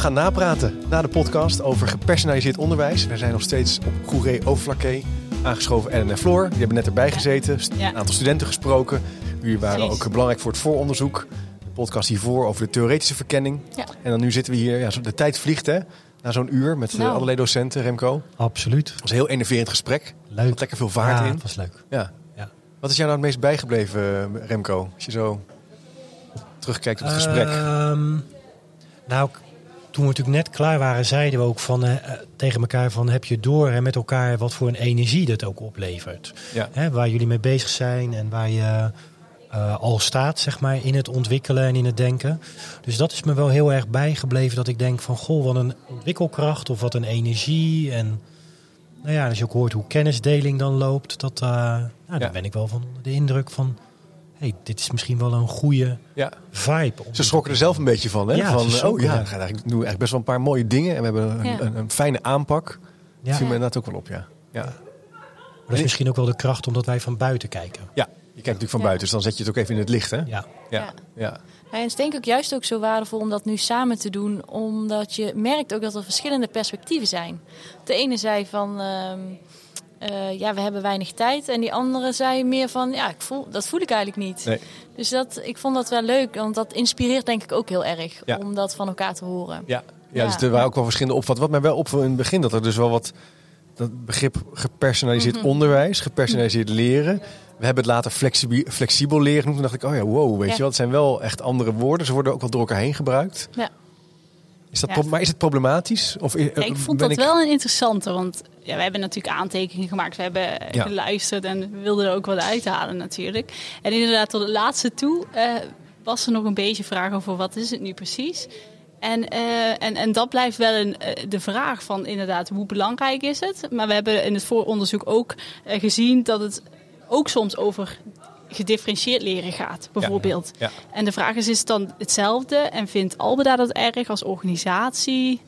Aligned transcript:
Gaan 0.00 0.12
napraten 0.12 0.78
na 0.88 1.02
de 1.02 1.08
podcast 1.08 1.62
over 1.62 1.88
gepersonaliseerd 1.88 2.58
onderwijs. 2.58 3.06
We 3.06 3.16
zijn 3.16 3.32
nog 3.32 3.42
steeds 3.42 3.78
op 3.78 4.08
Goeree 4.08 4.46
Overflakkee 4.46 5.04
aangeschoven 5.42 5.90
Ellen 5.90 6.10
en 6.10 6.18
Floor. 6.18 6.48
Die 6.48 6.58
hebben 6.58 6.76
net 6.76 6.86
erbij 6.86 7.12
gezeten, 7.12 7.58
Ja. 7.76 7.88
een 7.88 7.96
aantal 7.96 8.14
studenten 8.14 8.46
gesproken. 8.46 9.02
Jullie 9.40 9.58
waren 9.58 9.78
Precies. 9.86 10.04
ook 10.04 10.10
belangrijk 10.10 10.40
voor 10.40 10.50
het 10.52 10.60
vooronderzoek. 10.60 11.26
De 11.58 11.66
podcast 11.74 12.08
hiervoor 12.08 12.46
over 12.46 12.64
de 12.64 12.70
theoretische 12.70 13.14
verkenning. 13.14 13.60
Ja. 13.76 13.84
En 14.02 14.10
dan 14.10 14.20
nu 14.20 14.32
zitten 14.32 14.52
we 14.52 14.58
hier, 14.58 14.78
ja, 14.78 14.90
zo- 14.90 15.00
de 15.00 15.14
tijd 15.14 15.38
vliegt 15.38 15.66
hè, 15.66 15.78
na 16.22 16.32
zo'n 16.32 16.54
uur 16.54 16.78
met 16.78 16.92
eh, 16.92 16.98
Nou. 16.98 17.10
allerlei 17.12 17.36
docenten, 17.36 17.82
Remco. 17.82 18.22
Absoluut. 18.36 18.90
Het 18.90 19.00
was 19.00 19.10
een 19.10 19.16
heel 19.16 19.28
enerverend 19.28 19.68
gesprek. 19.68 20.02
Er 20.28 20.34
Leuk. 20.34 20.48
zat 20.48 20.58
lekker 20.60 20.76
veel 20.76 20.88
vaart 20.88 21.18
ja, 21.18 21.24
in. 21.24 21.32
het 21.32 21.42
was 21.42 21.54
leuk. 21.56 21.84
Ja. 21.90 22.12
Ja. 22.36 22.48
Wat 22.80 22.90
is 22.90 22.96
jou 22.96 23.08
nou 23.08 23.20
het 23.20 23.28
meest 23.30 23.40
bijgebleven, 23.40 24.02
eh, 24.40 24.46
Remco? 24.48 24.90
Als 24.94 25.04
je 25.04 25.10
zo 25.10 25.40
terugkijkt 26.58 27.00
op 27.00 27.06
het 27.06 27.16
gesprek. 27.16 27.48
Ehm, 27.48 28.10
nou, 29.08 29.28
k- 29.30 29.40
toen 29.90 30.02
we 30.02 30.08
natuurlijk 30.08 30.36
net 30.36 30.50
klaar 30.50 30.78
waren, 30.78 31.06
zeiden 31.06 31.40
we 31.40 31.46
ook 31.46 31.58
van, 31.58 31.84
eh, 31.84 31.92
eh, 31.94 32.00
tegen 32.36 32.60
elkaar 32.60 32.90
van 32.90 33.08
heb 33.08 33.24
je 33.24 33.40
door 33.40 33.70
en 33.70 33.82
met 33.82 33.96
elkaar 33.96 34.38
wat 34.38 34.54
voor 34.54 34.68
een 34.68 34.74
energie 34.74 35.26
dat 35.26 35.44
ook 35.44 35.60
oplevert. 35.60 36.34
Ja. 36.54 36.68
Hè, 36.72 36.90
waar 36.90 37.08
jullie 37.08 37.26
mee 37.26 37.40
bezig 37.40 37.68
zijn 37.68 38.14
en 38.14 38.28
waar 38.28 38.50
je 38.50 38.90
eh, 39.50 39.80
al 39.80 39.98
staat 39.98 40.38
zeg 40.38 40.60
maar, 40.60 40.84
in 40.84 40.94
het 40.94 41.08
ontwikkelen 41.08 41.64
en 41.64 41.76
in 41.76 41.84
het 41.84 41.96
denken. 41.96 42.40
Dus 42.80 42.96
dat 42.96 43.12
is 43.12 43.22
me 43.22 43.34
wel 43.34 43.48
heel 43.48 43.72
erg 43.72 43.88
bijgebleven 43.88 44.56
dat 44.56 44.68
ik 44.68 44.78
denk 44.78 45.00
van 45.00 45.16
goh, 45.16 45.44
wat 45.44 45.56
een 45.56 45.74
ontwikkelkracht 45.88 46.70
of 46.70 46.80
wat 46.80 46.94
een 46.94 47.04
energie. 47.04 47.92
En 47.92 48.20
nou 49.02 49.14
ja, 49.14 49.28
als 49.28 49.38
je 49.38 49.44
ook 49.44 49.52
hoort 49.52 49.72
hoe 49.72 49.86
kennisdeling 49.86 50.58
dan 50.58 50.72
loopt, 50.72 51.20
dat, 51.20 51.40
nou, 51.40 51.88
Ja. 52.08 52.18
dan 52.18 52.32
ben 52.32 52.44
ik 52.44 52.52
wel 52.52 52.68
van 52.68 52.84
de 53.02 53.12
indruk 53.12 53.50
van 53.50 53.78
hey, 54.40 54.54
dit 54.62 54.80
is 54.80 54.90
misschien 54.90 55.18
wel 55.18 55.32
een 55.32 55.48
goede 55.48 55.98
Ja. 56.14 56.32
vibe. 56.50 57.04
om- 57.06 57.14
Ze 57.14 57.22
schrokken 57.22 57.50
er 57.50 57.56
zelf 57.56 57.78
een 57.78 57.84
beetje 57.84 58.10
van. 58.10 58.28
Hè? 58.28 58.34
Ja, 58.34 58.52
van 58.52 58.70
ze 58.70 58.88
oh 58.88 59.00
ja, 59.00 59.12
ja. 59.14 59.18
we 59.20 59.26
gaan 59.26 59.38
eigenlijk, 59.38 59.68
doen 59.68 59.78
we 59.78 59.84
eigenlijk 59.86 59.98
best 59.98 60.10
wel 60.10 60.20
een 60.20 60.26
paar 60.26 60.40
mooie 60.40 60.66
dingen. 60.66 60.90
En 60.96 60.98
we 60.98 61.04
hebben 61.04 61.38
een, 61.38 61.44
Ja. 61.46 61.60
een, 61.60 61.76
een 61.76 61.90
fijne 61.90 62.18
aanpak. 62.22 62.66
Dat 62.66 62.78
Ja, 63.22 63.34
viel 63.34 63.46
me 63.46 63.54
inderdaad 63.54 63.76
ook 63.76 63.86
wel 63.90 64.00
op, 64.00 64.08
ja. 64.08 64.26
Ja, 64.52 64.62
dat 65.66 65.76
is 65.76 65.82
misschien 65.82 66.08
ook 66.08 66.16
wel 66.16 66.24
de 66.24 66.36
kracht 66.36 66.66
omdat 66.66 66.86
wij 66.86 67.00
van 67.00 67.16
buiten 67.16 67.48
kijken. 67.48 67.82
ja. 67.94 68.08
je 68.34 68.42
kijkt 68.46 68.60
natuurlijk 68.60 68.70
van 68.70 68.80
Ja. 68.80 68.86
buiten, 68.86 69.04
dus 69.04 69.10
dan 69.10 69.22
zet 69.22 69.32
je 69.38 69.44
het 69.44 69.48
ook 69.56 69.62
even 69.62 69.74
in 69.74 69.80
het 69.80 69.88
licht. 69.88 70.10
Hè? 70.10 70.16
Ja. 70.16 70.24
Ja, 70.26 70.44
Ja. 70.70 70.92
Ja. 71.14 71.40
Ja, 71.70 71.76
en 71.76 71.80
het 71.82 71.90
is 71.90 71.94
denk 71.94 72.12
ik 72.12 72.18
ook 72.18 72.24
juist 72.24 72.54
ook 72.54 72.64
zo 72.64 72.80
waardevol 72.80 73.18
om 73.18 73.30
dat 73.30 73.44
nu 73.44 73.56
samen 73.56 73.98
te 73.98 74.10
doen. 74.10 74.48
Omdat 74.48 75.14
je 75.14 75.32
merkt 75.34 75.74
ook 75.74 75.80
dat 75.82 75.94
er 75.94 76.04
verschillende 76.04 76.46
perspectieven 76.48 77.06
zijn. 77.06 77.40
De 77.84 77.94
ene 77.94 78.16
zei 78.16 78.46
van, 78.46 78.80
ehm, 78.80 79.18
eh, 80.00 80.38
ja, 80.38 80.54
we 80.54 80.60
hebben 80.60 80.82
weinig 80.82 81.12
tijd. 81.12 81.48
En 81.48 81.60
die 81.60 81.72
andere 81.72 82.12
zei 82.12 82.44
meer 82.44 82.68
van, 82.68 82.92
ja, 82.92 83.08
ik 83.08 83.20
voel, 83.20 83.46
dat 83.50 83.66
voel 83.68 83.80
ik 83.80 83.90
eigenlijk 83.90 84.26
niet. 84.26 84.44
Nee. 84.44 84.58
Dus 84.96 85.08
dat, 85.08 85.40
ik 85.44 85.58
vond 85.58 85.74
dat 85.74 85.88
wel 85.88 86.02
leuk, 86.02 86.34
want 86.34 86.54
dat 86.54 86.72
inspireert 86.72 87.26
denk 87.26 87.42
ik 87.42 87.52
ook 87.52 87.68
heel 87.68 87.84
erg. 87.84 88.22
Ja. 88.26 88.36
Om 88.42 88.54
dat 88.54 88.74
van 88.74 88.88
elkaar 88.88 89.14
te 89.14 89.24
horen. 89.24 89.62
Ja. 89.66 89.82
Ja, 90.12 90.22
Ja. 90.22 90.24
dus 90.32 90.42
er 90.42 90.50
waren 90.50 90.66
ook 90.66 90.74
wel 90.74 90.84
verschillende 90.84 91.18
opvattingen. 91.18 91.50
Wat 91.50 91.60
mij 91.60 91.70
wel 91.70 91.78
opviel 91.80 91.98
in 92.02 92.08
het 92.08 92.16
begin, 92.16 92.40
dat 92.40 92.52
er 92.52 92.62
dus 92.62 92.76
wel 92.76 92.90
wat... 92.90 93.12
Dat 93.74 94.04
begrip 94.04 94.36
gepersonaliseerd 94.52 95.36
Mhm. 95.36 95.46
onderwijs, 95.46 96.00
gepersonaliseerd 96.00 96.68
leren. 96.68 97.18
We 97.58 97.64
hebben 97.66 97.84
het 97.84 97.92
later 97.92 98.10
flexibel, 98.10 98.62
flexibel 98.68 99.20
leren 99.20 99.40
genoemd. 99.42 99.60
Toen 99.60 99.70
dacht 99.70 99.82
ik, 99.84 99.90
oh 99.90 99.96
ja, 99.96 100.02
wow, 100.04 100.38
weet 100.38 100.46
Ja. 100.46 100.52
je 100.52 100.58
wel. 100.58 100.66
Het 100.66 100.76
zijn 100.76 100.90
wel 100.90 101.22
echt 101.22 101.42
andere 101.42 101.72
woorden. 101.72 102.06
Ze 102.06 102.12
worden 102.12 102.32
ook 102.32 102.40
wel 102.40 102.50
door 102.50 102.60
elkaar 102.60 102.78
heen 102.78 102.94
gebruikt. 102.94 103.48
Ja. 103.52 103.68
Is 104.70 104.80
dat 104.80 104.90
Ja. 104.94 105.02
maar 105.02 105.20
is 105.20 105.28
het 105.28 105.38
problematisch? 105.38 106.16
Of 106.20 106.38
Ja, 106.38 106.44
ik 106.44 106.76
vond 106.76 106.98
ben 106.98 107.08
dat 107.08 107.16
wel 107.18 107.40
een 107.40 107.48
interessante, 107.50 108.12
want 108.12 108.42
ja, 108.70 108.76
we 108.76 108.82
hebben 108.82 109.00
natuurlijk 109.00 109.34
aantekeningen 109.34 109.88
gemaakt. 109.88 110.16
We 110.16 110.22
hebben 110.22 110.60
eh, 110.60 110.72
Ja. 110.72 110.82
geluisterd 110.82 111.44
en 111.44 111.60
we 111.60 111.78
wilden 111.78 112.06
er 112.06 112.14
ook 112.14 112.26
wat 112.26 112.38
uithalen 112.38 112.96
natuurlijk. 112.96 113.52
En 113.82 113.92
inderdaad, 113.92 114.30
tot 114.30 114.40
het 114.40 114.50
laatste 114.50 114.94
toe 114.94 115.24
eh, 115.32 115.54
was 116.04 116.26
er 116.26 116.32
nog 116.32 116.44
een 116.44 116.54
beetje 116.54 116.84
vraag 116.84 117.12
over 117.12 117.36
wat 117.36 117.56
is 117.56 117.70
het 117.70 117.80
nu 117.80 117.94
precies. 117.94 118.46
En, 118.98 119.28
eh, 119.28 119.82
en, 119.82 119.96
en 119.96 120.12
dat 120.12 120.28
blijft 120.28 120.56
wel 120.56 120.74
een, 120.74 120.96
de 121.28 121.40
vraag 121.40 121.82
van 121.82 122.06
inderdaad, 122.06 122.48
hoe 122.48 122.66
belangrijk 122.66 123.22
is 123.22 123.40
het? 123.40 123.66
Maar 123.70 123.86
we 123.86 123.94
hebben 123.94 124.24
in 124.24 124.34
het 124.34 124.44
vooronderzoek 124.44 125.02
ook 125.04 125.34
gezien 125.66 126.22
dat 126.22 126.40
het 126.40 126.62
ook 127.08 127.28
soms 127.28 127.56
over 127.56 127.98
gedifferentieerd 128.48 129.22
leren 129.22 129.52
gaat, 129.52 129.88
bijvoorbeeld. 129.92 130.50
Ja. 130.58 130.70
En 130.92 131.04
de 131.04 131.12
vraag 131.12 131.34
is, 131.36 131.48
is 131.48 131.58
het 131.58 131.66
dan 131.66 131.94
hetzelfde? 131.98 132.56
En 132.56 132.88
vindt 132.88 133.18
Albeda 133.18 133.56
dat 133.56 133.70
erg 133.70 134.08
als 134.08 134.22
organisatie? 134.24 135.40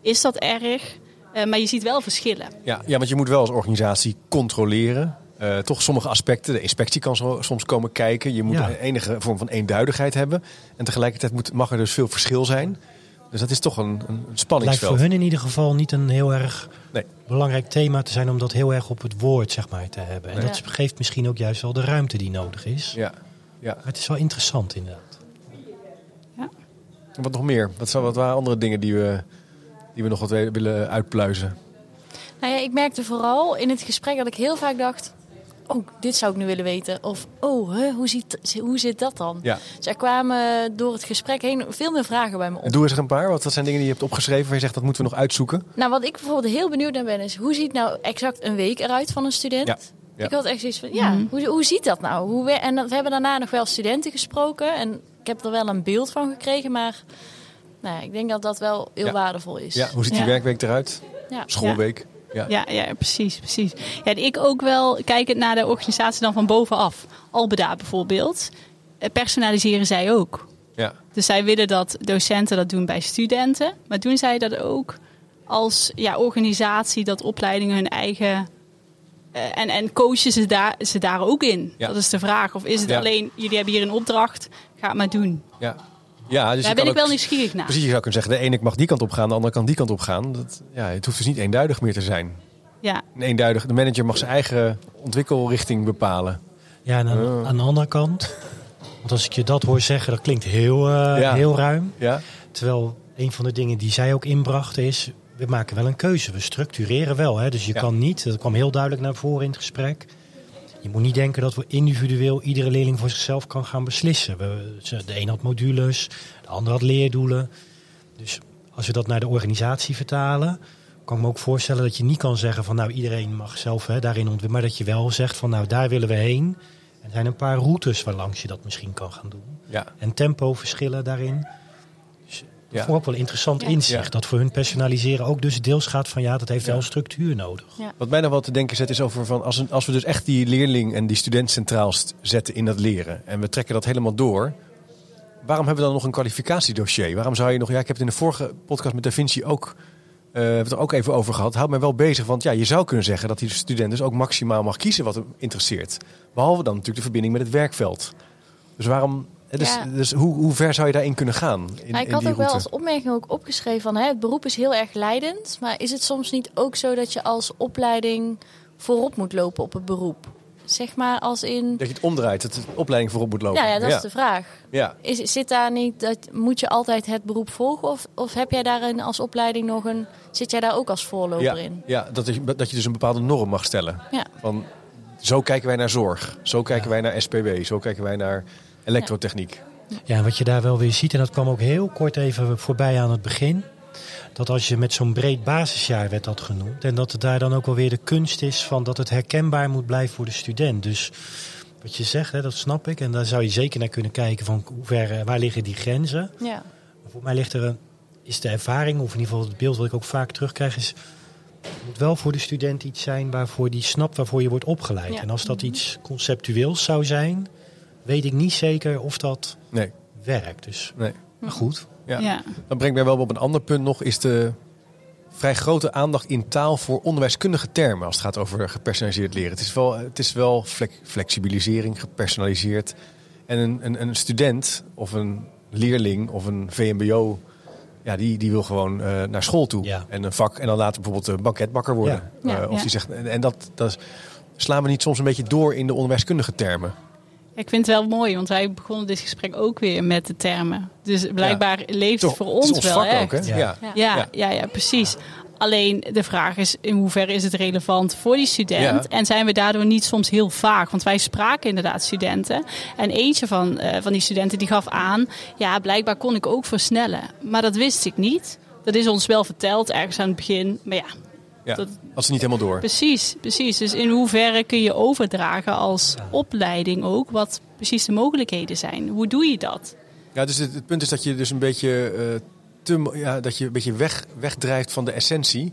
Is 0.00 0.20
dat 0.20 0.36
erg? 0.36 0.96
Eh, 1.38 1.46
maar 1.46 1.58
je 1.58 1.66
ziet 1.66 1.82
wel 1.82 2.00
verschillen. 2.00 2.46
Ja, 2.64 2.80
ja, 2.86 2.96
want 2.96 3.08
je 3.08 3.16
moet 3.16 3.28
wel 3.28 3.40
als 3.40 3.50
organisatie 3.50 4.16
controleren. 4.28 5.16
Eh, 5.38 5.58
toch 5.58 5.82
sommige 5.82 6.08
aspecten. 6.08 6.54
De 6.54 6.60
inspectie 6.60 7.00
kan 7.00 7.16
zo, 7.16 7.38
soms 7.40 7.64
komen 7.64 7.92
kijken. 7.92 8.34
Je 8.34 8.42
moet 8.42 8.56
Ja. 8.56 8.68
een 8.68 8.76
enige 8.76 9.16
vorm 9.18 9.38
van 9.38 9.48
eenduidigheid 9.48 10.14
hebben. 10.14 10.42
En 10.76 10.84
tegelijkertijd 10.84 11.32
moet, 11.32 11.52
mag 11.52 11.70
er 11.70 11.76
dus 11.76 11.92
veel 11.92 12.08
verschil 12.08 12.44
zijn. 12.44 12.76
Dus 13.30 13.40
dat 13.40 13.50
is 13.50 13.58
toch 13.58 13.76
een, 13.76 13.84
een 13.84 13.98
het 13.98 14.24
lijkt 14.26 14.40
spanningsveld. 14.40 14.90
voor 14.90 15.00
hun 15.00 15.12
in 15.12 15.20
ieder 15.22 15.38
geval 15.38 15.74
niet 15.74 15.92
een 15.92 16.08
heel 16.08 16.34
erg 16.34 16.68
Nee. 16.92 17.04
belangrijk 17.26 17.68
thema 17.68 18.02
te 18.02 18.12
zijn 18.12 18.30
om 18.30 18.38
dat 18.38 18.52
heel 18.52 18.74
erg 18.74 18.90
op 18.90 19.02
het 19.02 19.20
woord 19.20 19.52
zeg 19.52 19.68
maar, 19.68 19.88
te 19.88 20.00
hebben. 20.00 20.30
En 20.30 20.36
Nee. 20.36 20.46
dat 20.46 20.62
geeft 20.64 20.98
misschien 20.98 21.28
ook 21.28 21.38
juist 21.38 21.62
wel 21.62 21.72
de 21.72 21.80
ruimte 21.80 22.18
die 22.18 22.30
nodig 22.30 22.66
is. 22.66 22.92
Ja. 22.96 23.12
ja. 23.60 23.74
Maar 23.74 23.86
het 23.86 23.96
is 23.96 24.06
wel 24.06 24.16
interessant 24.16 24.74
inderdaad. 24.74 25.18
En 27.14 27.22
wat 27.22 27.32
nog 27.32 27.42
meer? 27.42 27.70
Wat, 27.78 27.88
zou, 27.88 28.04
wat 28.04 28.14
waren 28.14 28.34
andere 28.34 28.58
dingen 28.58 28.80
die 28.80 28.94
we, 28.94 29.22
die 29.98 30.06
we 30.06 30.12
nog 30.12 30.28
wat 30.28 30.30
willen 30.52 30.88
uitpluizen? 30.90 31.56
Nou 32.40 32.52
ja, 32.52 32.58
ik 32.60 32.72
merkte 32.72 33.04
vooral 33.04 33.56
in 33.56 33.68
het 33.70 33.82
gesprek 33.82 34.16
dat 34.16 34.26
ik 34.26 34.34
heel 34.34 34.56
vaak 34.56 34.78
dacht... 34.78 35.14
Oh, 35.66 35.86
dit 36.00 36.16
zou 36.16 36.32
ik 36.32 36.38
nu 36.38 36.46
willen 36.46 36.64
weten. 36.64 36.98
Of, 37.02 37.26
oh, 37.40 37.70
hè, 37.76 37.90
hoe, 37.92 38.08
ziet, 38.08 38.38
hoe 38.60 38.78
zit 38.78 38.98
dat 38.98 39.16
dan? 39.16 39.38
Ja. 39.42 39.58
Dus 39.76 39.86
er 39.86 39.96
kwamen 39.96 40.76
door 40.76 40.92
het 40.92 41.04
gesprek 41.04 41.42
heen 41.42 41.64
veel 41.68 41.90
meer 41.90 42.04
vragen 42.04 42.38
bij 42.38 42.50
me 42.50 42.56
op. 42.58 42.64
En 42.64 42.70
doe 42.72 42.82
eens 42.82 42.92
er 42.92 42.98
een 42.98 43.06
paar. 43.06 43.28
Wat, 43.28 43.44
wat 43.44 43.52
zijn 43.52 43.64
dingen 43.64 43.80
die 43.80 43.88
je 43.88 43.94
hebt 43.94 44.04
opgeschreven 44.06 44.44
waar 44.44 44.54
je 44.54 44.60
zegt 44.60 44.74
dat 44.74 44.82
moeten 44.82 45.04
we 45.04 45.10
nog 45.10 45.18
uitzoeken? 45.18 45.62
Nou, 45.74 45.90
wat 45.90 46.04
ik 46.04 46.12
bijvoorbeeld 46.12 46.52
heel 46.54 46.68
benieuwd 46.70 46.92
naar 46.92 47.04
ben, 47.04 47.20
is 47.20 47.36
hoe 47.36 47.54
ziet 47.54 47.72
nou 47.72 47.98
exact 48.02 48.44
een 48.44 48.54
week 48.54 48.78
eruit 48.78 49.12
van 49.12 49.24
een 49.24 49.32
student? 49.32 49.66
Ja, 49.66 49.78
ja. 50.16 50.24
Ik 50.24 50.30
had 50.30 50.44
echt 50.44 50.60
zoiets 50.60 50.78
van, 50.78 50.92
ja, 50.92 51.08
Mhm. 51.10 51.24
hoe, 51.30 51.46
hoe 51.46 51.64
ziet 51.64 51.84
dat 51.84 52.00
nou? 52.00 52.28
Hoe 52.30 52.44
we, 52.44 52.52
en 52.52 52.74
we 52.74 52.94
hebben 52.94 53.10
daarna 53.12 53.38
nog 53.38 53.50
wel 53.50 53.66
studenten 53.66 54.10
gesproken 54.10 54.74
en 54.74 54.92
ik 55.20 55.26
heb 55.26 55.44
er 55.44 55.50
wel 55.50 55.68
een 55.68 55.82
beeld 55.82 56.10
van 56.10 56.30
gekregen, 56.30 56.72
maar 56.72 57.02
nou, 57.82 57.96
ja, 57.96 58.00
ik 58.02 58.12
denk 58.12 58.30
dat 58.30 58.42
dat 58.42 58.58
wel 58.58 58.90
heel 58.94 59.06
Ja. 59.06 59.12
waardevol 59.12 59.56
is. 59.56 59.74
Ja, 59.74 59.88
hoe 59.94 60.04
ziet 60.04 60.12
die 60.12 60.22
Ja. 60.22 60.26
werkweek 60.28 60.62
eruit? 60.62 61.02
Ja. 61.28 61.42
Schoolweek? 61.46 62.06
Ja. 62.32 62.44
Ja, 62.48 62.64
ja 62.68 62.94
precies, 62.94 63.38
precies. 63.38 63.72
Ja, 64.04 64.10
en 64.10 64.18
ik 64.24 64.36
ook 64.38 64.60
wel, 64.60 64.98
kijkend 65.04 65.38
naar 65.38 65.54
de 65.54 65.66
organisatie 65.66 66.20
dan 66.20 66.32
van 66.32 66.46
bovenaf. 66.46 67.06
Albeda 67.30 67.76
bijvoorbeeld, 67.76 68.48
eh, 68.98 69.10
personaliseren 69.12 69.86
zij 69.86 70.12
ook. 70.12 70.46
Ja. 70.76 70.92
Dus 71.12 71.26
zij 71.26 71.44
willen 71.44 71.66
dat 71.66 71.96
docenten 72.00 72.56
dat 72.56 72.68
doen 72.68 72.86
bij 72.86 73.00
studenten. 73.00 73.72
Maar 73.88 73.98
doen 74.00 74.16
zij 74.18 74.38
dat 74.38 74.56
ook 74.56 74.94
als 75.44 75.92
ja, 75.94 76.16
organisatie, 76.18 77.04
dat 77.04 77.22
opleidingen 77.22 77.74
hun 77.74 77.88
eigen... 77.88 78.48
eh, 79.32 79.42
en, 79.58 79.68
en 79.68 79.92
coachen 79.92 80.32
ze 80.32 80.46
daar, 80.46 80.74
ze 80.78 80.98
daar 80.98 81.20
ook 81.20 81.42
in? 81.42 81.74
Ja. 81.78 81.86
Dat 81.86 81.96
is 81.96 82.08
de 82.08 82.18
vraag. 82.18 82.54
Of 82.54 82.64
is 82.64 82.80
het 82.80 82.90
Ja. 82.90 82.98
alleen, 82.98 83.30
jullie 83.34 83.56
hebben 83.56 83.74
hier 83.74 83.82
een 83.82 83.90
opdracht, 83.92 84.48
ga 84.80 84.88
het 84.88 84.96
maar 84.96 85.08
doen. 85.10 85.42
Ja. 85.58 85.76
Ja, 86.28 86.54
dus 86.54 86.64
daar 86.64 86.74
ben 86.74 86.86
ik 86.86 86.94
wel 86.94 87.08
nieuwsgierig 87.08 87.54
naar. 87.54 87.64
Precies, 87.64 87.82
je 87.84 87.88
zou 87.88 88.00
kunnen 88.02 88.22
zeggen, 88.22 88.40
de 88.40 88.46
ene 88.48 88.58
mag 88.62 88.74
die 88.74 88.86
kant 88.86 89.02
op 89.02 89.10
gaan, 89.10 89.28
de 89.28 89.34
andere 89.34 89.52
kan 89.52 89.64
die 89.64 89.74
kant 89.74 89.90
op 89.90 90.00
gaan. 90.00 90.32
Dat, 90.32 90.62
ja, 90.74 90.86
het 90.88 91.04
hoeft 91.04 91.16
dus 91.18 91.26
niet 91.26 91.36
eenduidig 91.36 91.80
meer 91.80 91.92
te 91.92 92.02
zijn. 92.02 92.36
Ja, 92.80 93.02
Een 93.14 93.22
eenduidig, 93.22 93.66
de 93.66 93.74
manager 93.74 94.04
mag 94.04 94.18
zijn 94.18 94.30
eigen 94.30 94.78
ontwikkelrichting 94.94 95.84
bepalen. 95.84 96.40
Ja, 96.82 96.98
en 96.98 97.08
aan, 97.08 97.18
Oh. 97.24 97.46
aan 97.46 97.56
de 97.56 97.62
andere 97.62 97.86
kant, 97.86 98.34
want 98.98 99.12
als 99.12 99.24
ik 99.24 99.32
je 99.32 99.44
dat 99.44 99.62
hoor 99.62 99.80
zeggen, 99.80 100.12
dat 100.12 100.22
klinkt 100.22 100.44
heel, 100.44 100.88
eh, 100.88 101.20
Ja. 101.20 101.34
heel 101.34 101.56
ruim. 101.56 101.92
Ja, 101.98 102.20
Terwijl 102.50 102.98
een 103.16 103.32
van 103.32 103.44
de 103.44 103.52
dingen 103.52 103.78
die 103.78 103.90
zij 103.92 104.14
ook 104.14 104.24
inbrachten 104.24 104.82
is, 104.84 105.10
we 105.36 105.44
maken 105.48 105.76
wel 105.76 105.86
een 105.86 105.96
keuze. 105.96 106.32
We 106.32 106.40
structureren 106.40 107.16
wel. 107.16 107.38
Hè? 107.38 107.50
Dus 107.50 107.66
je 107.66 107.74
Ja. 107.74 107.80
kan 107.80 107.98
niet, 107.98 108.24
dat 108.24 108.38
kwam 108.38 108.54
heel 108.54 108.70
duidelijk 108.70 109.02
naar 109.02 109.14
voren 109.14 109.42
in 109.44 109.48
het 109.50 109.58
gesprek. 109.58 110.06
Je 110.80 110.88
moet 110.88 111.02
niet 111.02 111.14
denken 111.14 111.42
dat 111.42 111.54
we 111.54 111.64
individueel 111.68 112.42
iedere 112.42 112.70
leerling 112.70 112.98
voor 112.98 113.10
zichzelf 113.10 113.46
kan 113.46 113.64
gaan 113.64 113.84
beslissen. 113.84 114.38
We, 114.38 114.76
de 115.06 115.20
een 115.20 115.28
had 115.28 115.42
modules, 115.42 116.08
de 116.42 116.48
ander 116.48 116.72
had 116.72 116.82
leerdoelen. 116.82 117.50
Dus 118.16 118.38
als 118.70 118.86
we 118.86 118.92
dat 118.92 119.06
naar 119.06 119.20
de 119.20 119.28
organisatie 119.28 119.96
vertalen, 119.96 120.60
kan 121.04 121.16
ik 121.16 121.22
me 121.22 121.28
ook 121.28 121.38
voorstellen 121.38 121.82
dat 121.82 121.96
je 121.96 122.04
niet 122.04 122.18
kan 122.18 122.36
zeggen 122.36 122.64
van 122.64 122.76
nou 122.76 122.90
iedereen 122.90 123.36
mag 123.36 123.58
zelf 123.58 123.86
hè, 123.86 123.98
daarin 123.98 124.22
ontwikkelen. 124.22 124.52
Maar 124.52 124.62
dat 124.62 124.76
je 124.76 124.84
wel 124.84 125.10
zegt 125.10 125.36
van 125.36 125.50
nou 125.50 125.66
daar 125.66 125.88
willen 125.88 126.08
we 126.08 126.14
heen. 126.14 126.56
En 127.00 127.06
Er 127.06 127.10
zijn 127.10 127.26
een 127.26 127.36
paar 127.36 127.56
routes 127.56 128.04
waarlangs 128.04 128.42
je 128.42 128.48
dat 128.48 128.64
misschien 128.64 128.92
kan 128.92 129.12
gaan 129.12 129.28
doen. 129.28 129.42
Ja. 129.66 129.86
En 129.98 130.14
tempoverschillen 130.14 131.04
daarin. 131.04 131.46
Ja. 132.70 132.76
dat 132.76 132.84
vond 132.86 132.88
ik 132.88 132.94
ook 132.94 133.04
wel 133.10 133.20
interessant 133.20 133.62
Ja. 133.62 133.68
inzicht. 133.68 134.04
Ja. 134.04 134.10
Dat 134.10 134.26
voor 134.26 134.38
hun 134.38 134.50
personaliseren 134.50 135.26
ook 135.26 135.42
dus 135.42 135.60
deels 135.60 135.86
gaat 135.86 136.08
van 136.08 136.22
ja, 136.22 136.36
dat 136.38 136.48
heeft 136.48 136.66
Ja. 136.66 136.72
wel 136.72 136.82
structuur 136.82 137.36
nodig. 137.36 137.64
Wat 137.96 138.08
mij 138.08 138.20
nog 138.20 138.30
wel 138.30 138.40
te 138.40 138.50
denken 138.50 138.76
zet 138.76 138.90
is 138.90 139.00
over 139.00 139.26
van 139.26 139.42
als, 139.44 139.58
een, 139.58 139.70
als 139.70 139.86
we 139.86 139.92
dus 139.92 140.04
echt 140.04 140.24
die 140.26 140.46
leerling 140.46 140.94
en 140.94 141.06
die 141.06 141.16
student 141.16 141.50
centraal 141.50 141.92
st- 141.92 142.14
zetten 142.20 142.54
in 142.54 142.64
dat 142.64 142.80
leren 142.80 143.26
en 143.26 143.40
we 143.40 143.48
trekken 143.48 143.74
dat 143.74 143.84
helemaal 143.84 144.14
door, 144.14 144.52
waarom 145.46 145.66
hebben 145.66 145.84
we 145.84 145.90
dan 145.90 145.92
nog 145.92 146.04
een 146.04 146.10
kwalificatiedossier? 146.10 147.14
Waarom 147.14 147.34
zou 147.34 147.50
je 147.52 147.58
nog, 147.58 147.68
ja, 147.70 147.78
ik 147.78 147.86
heb 147.86 147.96
het 147.96 148.00
in 148.06 148.06
de 148.12 148.16
vorige 148.18 148.52
podcast 148.66 148.94
met 148.94 149.02
Da 149.02 149.10
Vinci 149.10 149.44
ook, 149.44 149.74
eh, 149.76 150.32
we 150.32 150.40
hebben 150.40 150.62
het 150.64 150.72
er 150.72 150.78
ook 150.78 150.92
even 150.92 151.14
over 151.14 151.34
gehad, 151.34 151.54
houdt 151.54 151.70
mij 151.70 151.80
wel 151.80 151.94
bezig, 151.94 152.26
want 152.26 152.42
ja, 152.42 152.50
je 152.50 152.64
zou 152.64 152.84
kunnen 152.84 153.04
zeggen 153.04 153.28
dat 153.28 153.38
die 153.38 153.48
student 153.48 153.90
dus 153.90 154.02
ook 154.02 154.12
maximaal 154.12 154.62
mag 154.62 154.76
kiezen 154.76 155.04
wat 155.04 155.14
hem 155.14 155.34
interesseert. 155.36 155.96
Behalve 156.34 156.62
dan 156.62 156.72
natuurlijk 156.72 156.96
de 156.96 157.02
verbinding 157.02 157.32
met 157.32 157.42
het 157.42 157.52
werkveld. 157.52 158.12
Dus 158.76 158.86
waarom, 158.86 159.26
dus, 159.50 159.74
Ja. 159.74 159.84
dus 159.84 160.12
hoe, 160.12 160.34
hoe 160.34 160.52
ver 160.52 160.74
zou 160.74 160.86
je 160.86 160.92
daarin 160.92 161.14
kunnen 161.14 161.34
gaan? 161.34 161.68
In, 161.84 161.90
Maar 161.92 162.00
ik 162.00 162.06
in 162.06 162.12
had 162.12 162.26
ook 162.26 162.36
wel 162.36 162.46
als 162.48 162.68
opmerking 162.68 163.12
ook 163.14 163.24
opgeschreven 163.32 163.80
van 163.80 163.96
hè, 163.96 164.06
het 164.06 164.20
beroep 164.20 164.44
is 164.44 164.54
heel 164.56 164.74
erg 164.74 164.92
leidend. 164.92 165.58
Maar 165.60 165.80
is 165.80 165.90
het 165.90 166.02
soms 166.02 166.30
niet 166.30 166.50
ook 166.54 166.76
zo 166.76 166.94
dat 166.94 167.12
je 167.12 167.22
als 167.22 167.50
opleiding 167.56 168.38
voorop 168.76 169.16
moet 169.16 169.32
lopen 169.32 169.64
op 169.64 169.72
het 169.72 169.84
beroep? 169.84 170.26
Zeg 170.64 170.96
maar 170.96 171.18
als 171.18 171.42
in. 171.42 171.76
Dat 171.76 171.86
je 171.88 171.94
het 171.94 172.02
omdraait, 172.02 172.42
dat 172.42 172.52
de 172.52 172.60
opleiding 172.74 173.12
voorop 173.12 173.30
moet 173.30 173.42
lopen. 173.42 173.62
Ja, 173.62 173.68
ja 173.68 173.78
dat 173.78 173.90
ja. 173.90 173.96
is 173.96 174.02
de 174.02 174.10
vraag. 174.10 174.46
Ja. 174.70 174.94
Is, 175.00 175.32
zit 175.32 175.48
daar 175.48 175.72
niet 175.72 176.00
dat 176.00 176.18
moet 176.32 176.60
je 176.60 176.68
altijd 176.68 177.06
het 177.06 177.22
beroep 177.24 177.50
volgen? 177.50 177.88
Of, 177.88 178.06
of 178.14 178.34
heb 178.34 178.50
jij 178.50 178.62
daarin 178.62 179.00
als 179.00 179.20
opleiding 179.20 179.66
nog 179.66 179.84
een. 179.84 180.06
Zit 180.30 180.50
jij 180.50 180.60
daar 180.60 180.76
ook 180.76 180.90
als 180.90 181.06
voorloper 181.06 181.44
Ja, 181.44 181.54
in? 181.54 181.82
ja 181.86 182.08
dat, 182.12 182.26
je, 182.26 182.44
dat 182.44 182.70
je 182.70 182.76
dus 182.76 182.84
een 182.84 182.92
bepaalde 182.92 183.20
norm 183.20 183.48
mag 183.48 183.64
stellen. 183.64 184.00
Ja. 184.10 184.24
Van, 184.40 184.64
zo 185.20 185.40
kijken 185.40 185.66
wij 185.66 185.76
naar 185.76 185.90
zorg. 185.90 186.38
Zo 186.42 186.62
kijken 186.62 186.90
wij 186.90 187.00
naar 187.00 187.22
SPW. 187.22 187.62
Zo 187.62 187.78
kijken 187.78 188.02
wij 188.02 188.16
naar 188.16 188.44
elektrotechniek. 188.88 189.62
Ja, 190.04 190.16
en 190.16 190.24
wat 190.24 190.38
je 190.38 190.44
daar 190.44 190.62
wel 190.62 190.78
weer 190.78 190.92
ziet, 190.92 191.12
en 191.12 191.18
dat 191.18 191.30
kwam 191.30 191.48
ook 191.48 191.60
heel 191.60 191.88
kort 191.88 192.16
even 192.16 192.58
voorbij 192.58 193.00
aan 193.00 193.10
het 193.10 193.22
begin. 193.22 193.64
Dat 194.32 194.48
als 194.50 194.68
je 194.68 194.76
met 194.76 194.92
zo'n 194.92 195.12
breed 195.12 195.44
basisjaar 195.44 196.08
werd 196.08 196.24
dat 196.24 196.40
genoemd. 196.40 196.84
En 196.84 196.94
dat 196.94 197.12
het 197.12 197.20
daar 197.20 197.38
dan 197.38 197.54
ook 197.54 197.66
wel 197.66 197.74
weer 197.74 197.90
de 197.90 197.96
kunst 197.96 198.42
is 198.42 198.64
van 198.64 198.82
dat 198.82 198.96
het 198.96 199.10
herkenbaar 199.10 199.70
moet 199.70 199.86
blijven 199.86 200.14
voor 200.14 200.24
de 200.24 200.30
student. 200.30 200.82
Dus 200.82 201.10
wat 201.82 201.96
je 201.96 202.04
zegt, 202.04 202.32
hè, 202.32 202.42
dat 202.42 202.54
snap 202.54 202.88
ik. 202.88 203.00
En 203.00 203.12
daar 203.12 203.24
zou 203.24 203.42
je 203.42 203.48
zeker 203.48 203.78
naar 203.78 203.88
kunnen 203.88 204.10
kijken 204.10 204.46
van 204.46 204.64
hoe 204.66 204.84
ver, 204.84 205.18
eh, 205.18 205.24
waar 205.24 205.38
liggen 205.38 205.64
die 205.64 205.74
grenzen. 205.74 206.30
Ja. 206.38 206.62
Maar 207.02 207.10
voor 207.10 207.22
mij 207.22 207.34
ligt 207.34 207.52
er 207.52 207.64
een, 207.64 207.78
is 208.22 208.40
de 208.40 208.48
ervaring, 208.48 209.00
of 209.00 209.14
in 209.14 209.20
ieder 209.20 209.34
geval 209.34 209.48
het 209.48 209.58
beeld 209.58 209.76
wat 209.76 209.86
ik 209.86 209.94
ook 209.94 210.04
vaak 210.04 210.32
terugkrijg, 210.32 210.76
is 210.76 210.94
het 211.60 211.84
moet 211.86 211.98
wel 211.98 212.16
voor 212.16 212.32
de 212.32 212.38
student 212.38 212.84
iets 212.84 213.02
zijn 213.02 213.30
waarvoor 213.30 213.70
die 213.70 213.82
snapt 213.82 214.16
waarvoor 214.16 214.42
je 214.42 214.48
wordt 214.48 214.64
opgeleid. 214.64 215.14
Ja. 215.14 215.20
En 215.20 215.30
als 215.30 215.44
dat 215.44 215.62
iets 215.62 215.98
conceptueels 216.02 216.84
zou 216.84 217.04
zijn, 217.04 217.46
weet 218.08 218.24
ik 218.24 218.32
niet 218.32 218.52
zeker 218.52 219.00
of 219.00 219.18
dat 219.18 219.56
Nee, 219.70 219.90
werkt. 220.24 220.64
Dus, 220.64 220.92
nee. 220.96 221.12
maar 221.40 221.50
goed. 221.50 221.86
Ja. 222.06 222.18
Ja. 222.18 222.42
Dat 222.68 222.78
brengt 222.78 222.94
mij 222.94 223.04
wel 223.04 223.18
op 223.18 223.30
een 223.30 223.36
ander 223.36 223.60
punt 223.60 223.82
nog. 223.84 224.02
Is 224.02 224.18
de 224.18 224.52
vrij 225.30 225.54
grote 225.54 225.92
aandacht 225.92 226.26
in 226.28 226.48
taal 226.48 226.76
voor 226.76 227.00
onderwijskundige 227.00 227.72
termen. 227.72 228.06
Als 228.06 228.14
het 228.16 228.24
gaat 228.24 228.38
over 228.38 228.68
gepersonaliseerd 228.68 229.34
leren. 229.34 229.50
Het 229.50 229.60
is 229.60 229.72
wel, 229.74 229.98
het 229.98 230.18
is 230.18 230.32
wel 230.32 230.62
flex- 230.62 231.00
flexibilisering, 231.02 232.00
gepersonaliseerd. 232.00 232.94
En 233.46 233.58
een, 233.58 233.78
een, 233.82 234.00
een 234.02 234.14
student 234.16 234.84
of 234.94 235.12
een 235.12 235.46
leerling 235.70 236.30
of 236.30 236.46
een 236.46 236.66
VMBO... 236.70 237.38
Ja, 238.02 238.16
die, 238.16 238.38
die 238.38 238.50
wil 238.50 238.62
gewoon 238.62 239.02
eh, 239.02 239.22
naar 239.24 239.42
school 239.42 239.66
toe. 239.66 239.84
Ja. 239.84 240.04
En 240.08 240.22
een 240.22 240.32
vak. 240.32 240.58
En 240.58 240.66
dan 240.66 240.76
later 240.76 241.02
bijvoorbeeld 241.02 241.36
een 241.38 241.42
banketbakker 241.42 241.94
worden. 241.94 242.30
Ja. 242.42 242.50
Eh, 242.50 242.58
Ja. 242.60 242.66
of 242.66 242.74
Ja. 242.76 242.80
die 242.80 242.90
zegt, 242.90 243.10
en 243.10 243.26
en 243.26 243.40
dat, 243.40 243.70
dat 243.74 243.98
slaan 244.56 244.82
we 244.82 244.88
niet 244.88 245.02
soms 245.02 245.18
een 245.18 245.24
beetje 245.24 245.42
door 245.42 245.74
in 245.74 245.86
de 245.86 245.92
onderwijskundige 245.94 246.54
termen. 246.54 246.94
Ik 247.58 247.68
vind 247.68 247.86
het 247.86 247.96
wel 247.96 248.06
mooi, 248.06 248.34
want 248.34 248.48
wij 248.48 248.72
begonnen 248.72 249.06
dit 249.06 249.20
gesprek 249.20 249.56
ook 249.56 249.78
weer 249.78 250.04
met 250.04 250.26
de 250.26 250.36
termen. 250.36 250.90
Dus 251.02 251.26
blijkbaar 251.34 251.78
leeft 251.86 252.22
het 252.22 252.36
voor 252.36 252.54
het 252.54 252.64
is 252.64 252.70
ons, 252.70 252.84
wel 252.84 252.94
vak 252.94 253.06
echt. 253.06 253.22
ook, 253.22 253.30
hè? 253.32 253.38
Ja. 253.38 253.56
Ja. 253.56 253.76
Ja. 253.80 253.92
Ja, 253.94 254.16
Ja. 254.16 254.28
ja. 254.32 254.50
Ja, 254.50 254.66
precies. 254.66 255.16
Alleen 255.58 256.04
de 256.12 256.22
vraag 256.22 256.56
is 256.56 256.76
in 256.80 256.96
hoeverre 256.96 257.32
is 257.32 257.42
het 257.42 257.54
relevant 257.54 258.14
voor 258.14 258.36
die 258.36 258.46
student? 258.46 259.04
Ja. 259.04 259.16
En 259.16 259.26
zijn 259.26 259.46
we 259.46 259.52
daardoor 259.52 259.86
niet 259.86 260.04
soms 260.04 260.30
heel 260.30 260.50
vaag? 260.50 260.90
Want 260.90 261.02
wij 261.02 261.18
spraken 261.18 261.68
inderdaad 261.68 262.02
studenten. 262.02 262.64
En 262.96 263.10
eentje 263.10 263.46
van, 263.46 263.78
eh, 263.78 264.02
van 264.02 264.12
die 264.12 264.20
studenten 264.20 264.58
die 264.58 264.68
gaf 264.68 264.88
aan... 264.88 265.26
ja, 265.56 265.78
blijkbaar 265.78 266.16
kon 266.16 266.34
ik 266.34 266.46
ook 266.46 266.64
versnellen. 266.64 267.22
Maar 267.40 267.62
dat 267.62 267.76
wist 267.76 268.04
ik 268.04 268.16
niet. 268.16 268.58
Dat 268.84 268.94
is 268.94 269.08
ons 269.08 269.26
wel 269.26 269.44
verteld 269.44 269.90
ergens 269.90 270.18
aan 270.18 270.26
het 270.26 270.36
begin. 270.36 270.78
Maar 270.82 270.96
ja, 270.96 271.04
Ja. 271.68 271.74
Dat- 271.74 271.88
Als 272.14 272.26
ze 272.26 272.32
niet 272.32 272.40
helemaal 272.40 272.66
door. 272.66 272.78
precies, 272.78 273.36
precies. 273.40 273.76
Dus 273.76 273.94
in 273.94 274.08
hoeverre 274.10 274.64
kun 274.64 274.82
je 274.82 274.94
overdragen 274.94 275.76
als 275.76 276.14
opleiding 276.30 277.04
ook... 277.04 277.30
wat 277.30 277.60
precies 277.76 278.04
de 278.04 278.12
mogelijkheden 278.12 278.76
zijn? 278.76 279.08
Hoe 279.08 279.26
doe 279.26 279.46
je 279.46 279.58
dat? 279.58 279.94
Ja, 280.32 280.44
dus 280.44 280.56
het, 280.56 280.74
het 280.74 280.86
punt 280.86 281.02
is 281.02 281.08
dat 281.08 281.22
je 281.22 281.34
dus 281.34 281.50
een 281.50 281.58
beetje, 281.58 282.10
eh, 282.10 282.40
te, 282.82 283.10
ja, 283.14 283.40
dat 283.40 283.58
je 283.58 283.66
een 283.66 283.72
beetje 283.72 283.92
weg, 283.92 284.24
wegdrijft 284.38 284.92
van 284.92 285.04
de 285.04 285.12
essentie. 285.12 285.72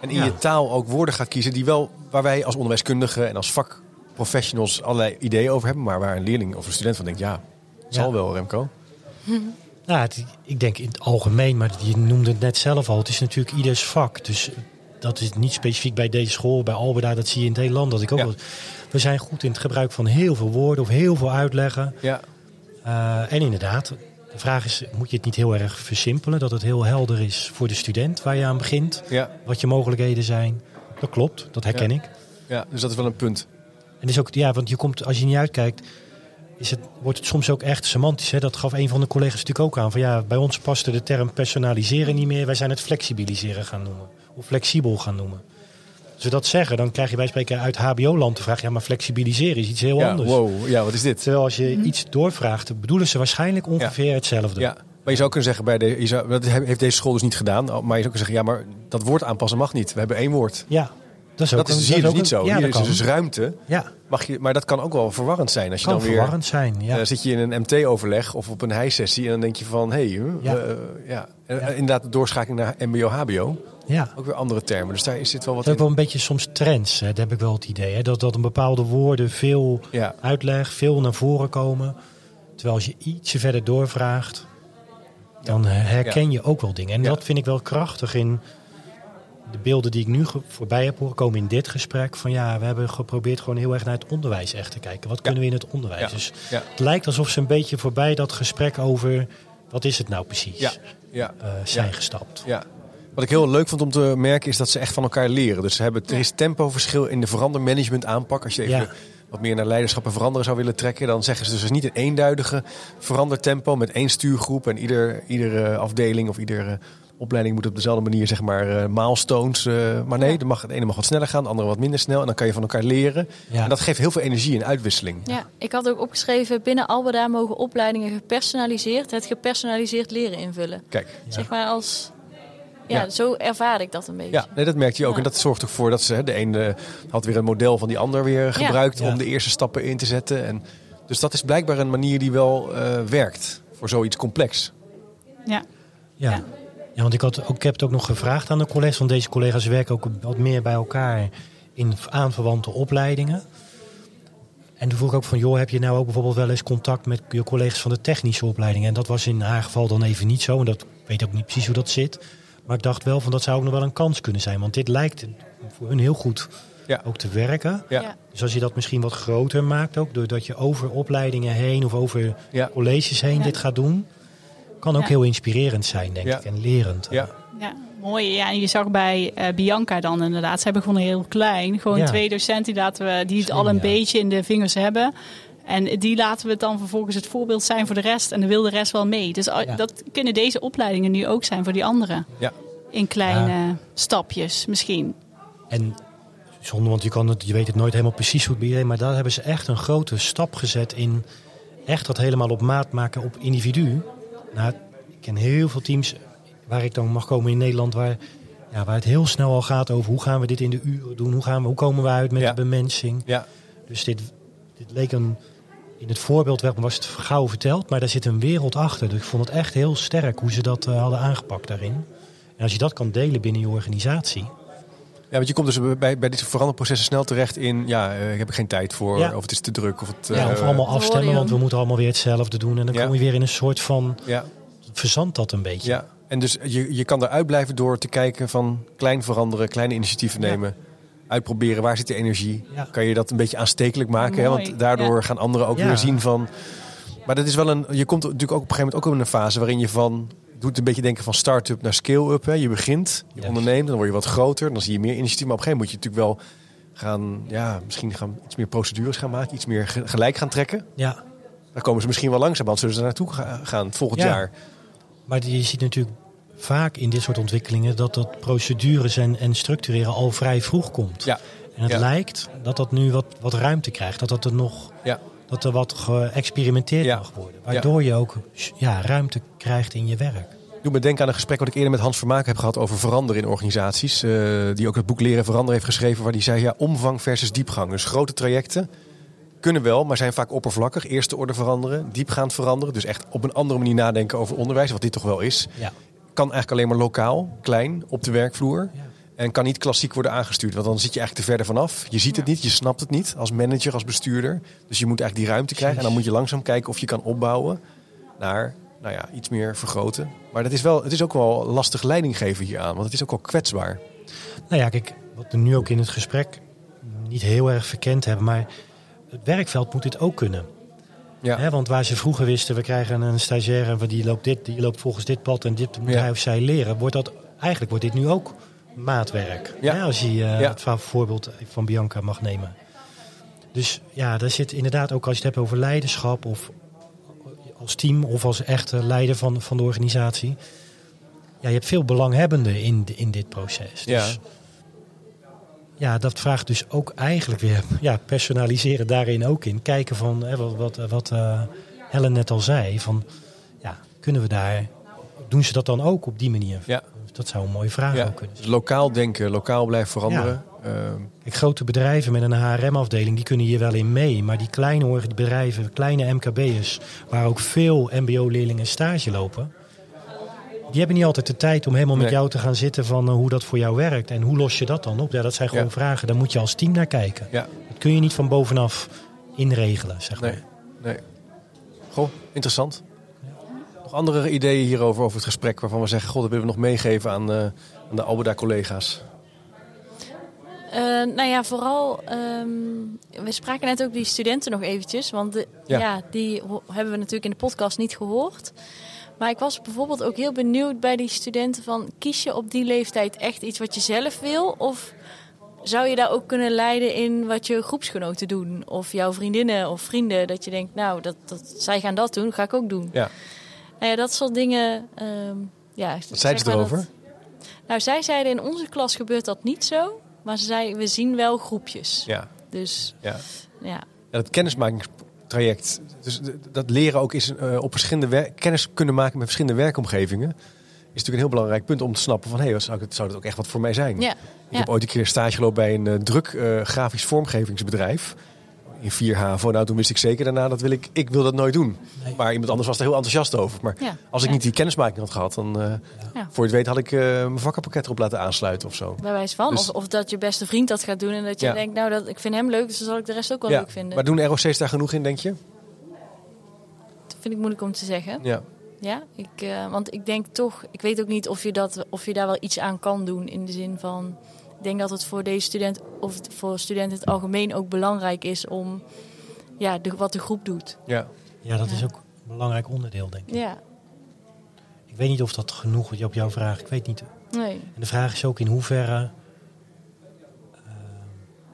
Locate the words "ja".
0.16-0.24, 7.20-7.40, 8.06-8.12, 18.18-18.24, 22.00-22.20, 29.08-29.30, 31.90-31.94, 32.46-32.64, 34.34-34.52, 40.00-40.22, 48.62-48.70, 49.98-50.10, 50.68-50.84, 54.60-54.72, 58.34-58.42, 60.68-60.90, 63.66-63.84, 66.80-66.98, 70.42-70.52, 70.52-70.58, 71.06-71.28, 73.86-74.12, 79.90-80.14, 92.30-92.58, 100.58-100.72, 101.10-101.34, 102.46-102.64, 108.78-108.88, 120.32-120.38, 123.50-123.62, 125.24-125.46, 132.88-133.02, 133.02-133.08, 134.32-134.46, 135.12-135.18, 138.98-139.08, 145.46-145.62, 146.16-146.30, 146.30-146.42, 146.94-147.02, 166.86-167.00, 167.88-168.16, 172.50-172.70, 173.38-173.42, 175.02-175.08, 176.26-176.38, 177.10-177.28, 177.60-177.72, 178.34-178.48, 181.98-182.06, 183.74-183.80, 189.44-189.64, 192.38-192.52, 208.72-208.84, 212.42-212.52, 213.26-213.46, 225.30-225.36, 227.86-228.14, 229.18-229.36, 230.28-230.34, 232.94-233.04, 234.24-234.44, 235.90-236.06, 240.40-240.46, 242.74-242.88, 245.14-245.20, 245.78-245.86, 257.48-257.80, 260.94-261.24, 264.20-264.26, 271.24-271.38, 271.90-271.98, 275.04-275.20, 277.04-277.16, 278.76-279.00, 286.60-286.74, 295.78-295.92, 298.94-299.00, 309.14-309.28, 314.82-314.88, 321.46-321.70, 329.80-329.94, 330.34-330.46, 334.12-334.38, 341.60-341.68, 344.04-344.26, 348.00-348.18, 353.82-353.98, 356.86-357.02, 358.16-358.26, 375.32-375.42, 375.84-375.90, 377.50-377.66, 391.42-391.64, 395.86-395.98, 395.98-396.20, 413.12-413.30, 414.10-414.16, 415.94-416.18, 422.26-422.48, 423.20-423.36, 423.80-424.00, 424.30-424.44, 434.20-434.30, 434.70-434.78, 443.98-444.16, 444.48-444.54, 446.34-446.48, 451.66-451.72, 453.70-453.78, 458.42-458.62, 459.00-459.22, 469.78-469.98, 471.06-471.26, 471.60-471.76, 473.54-473.78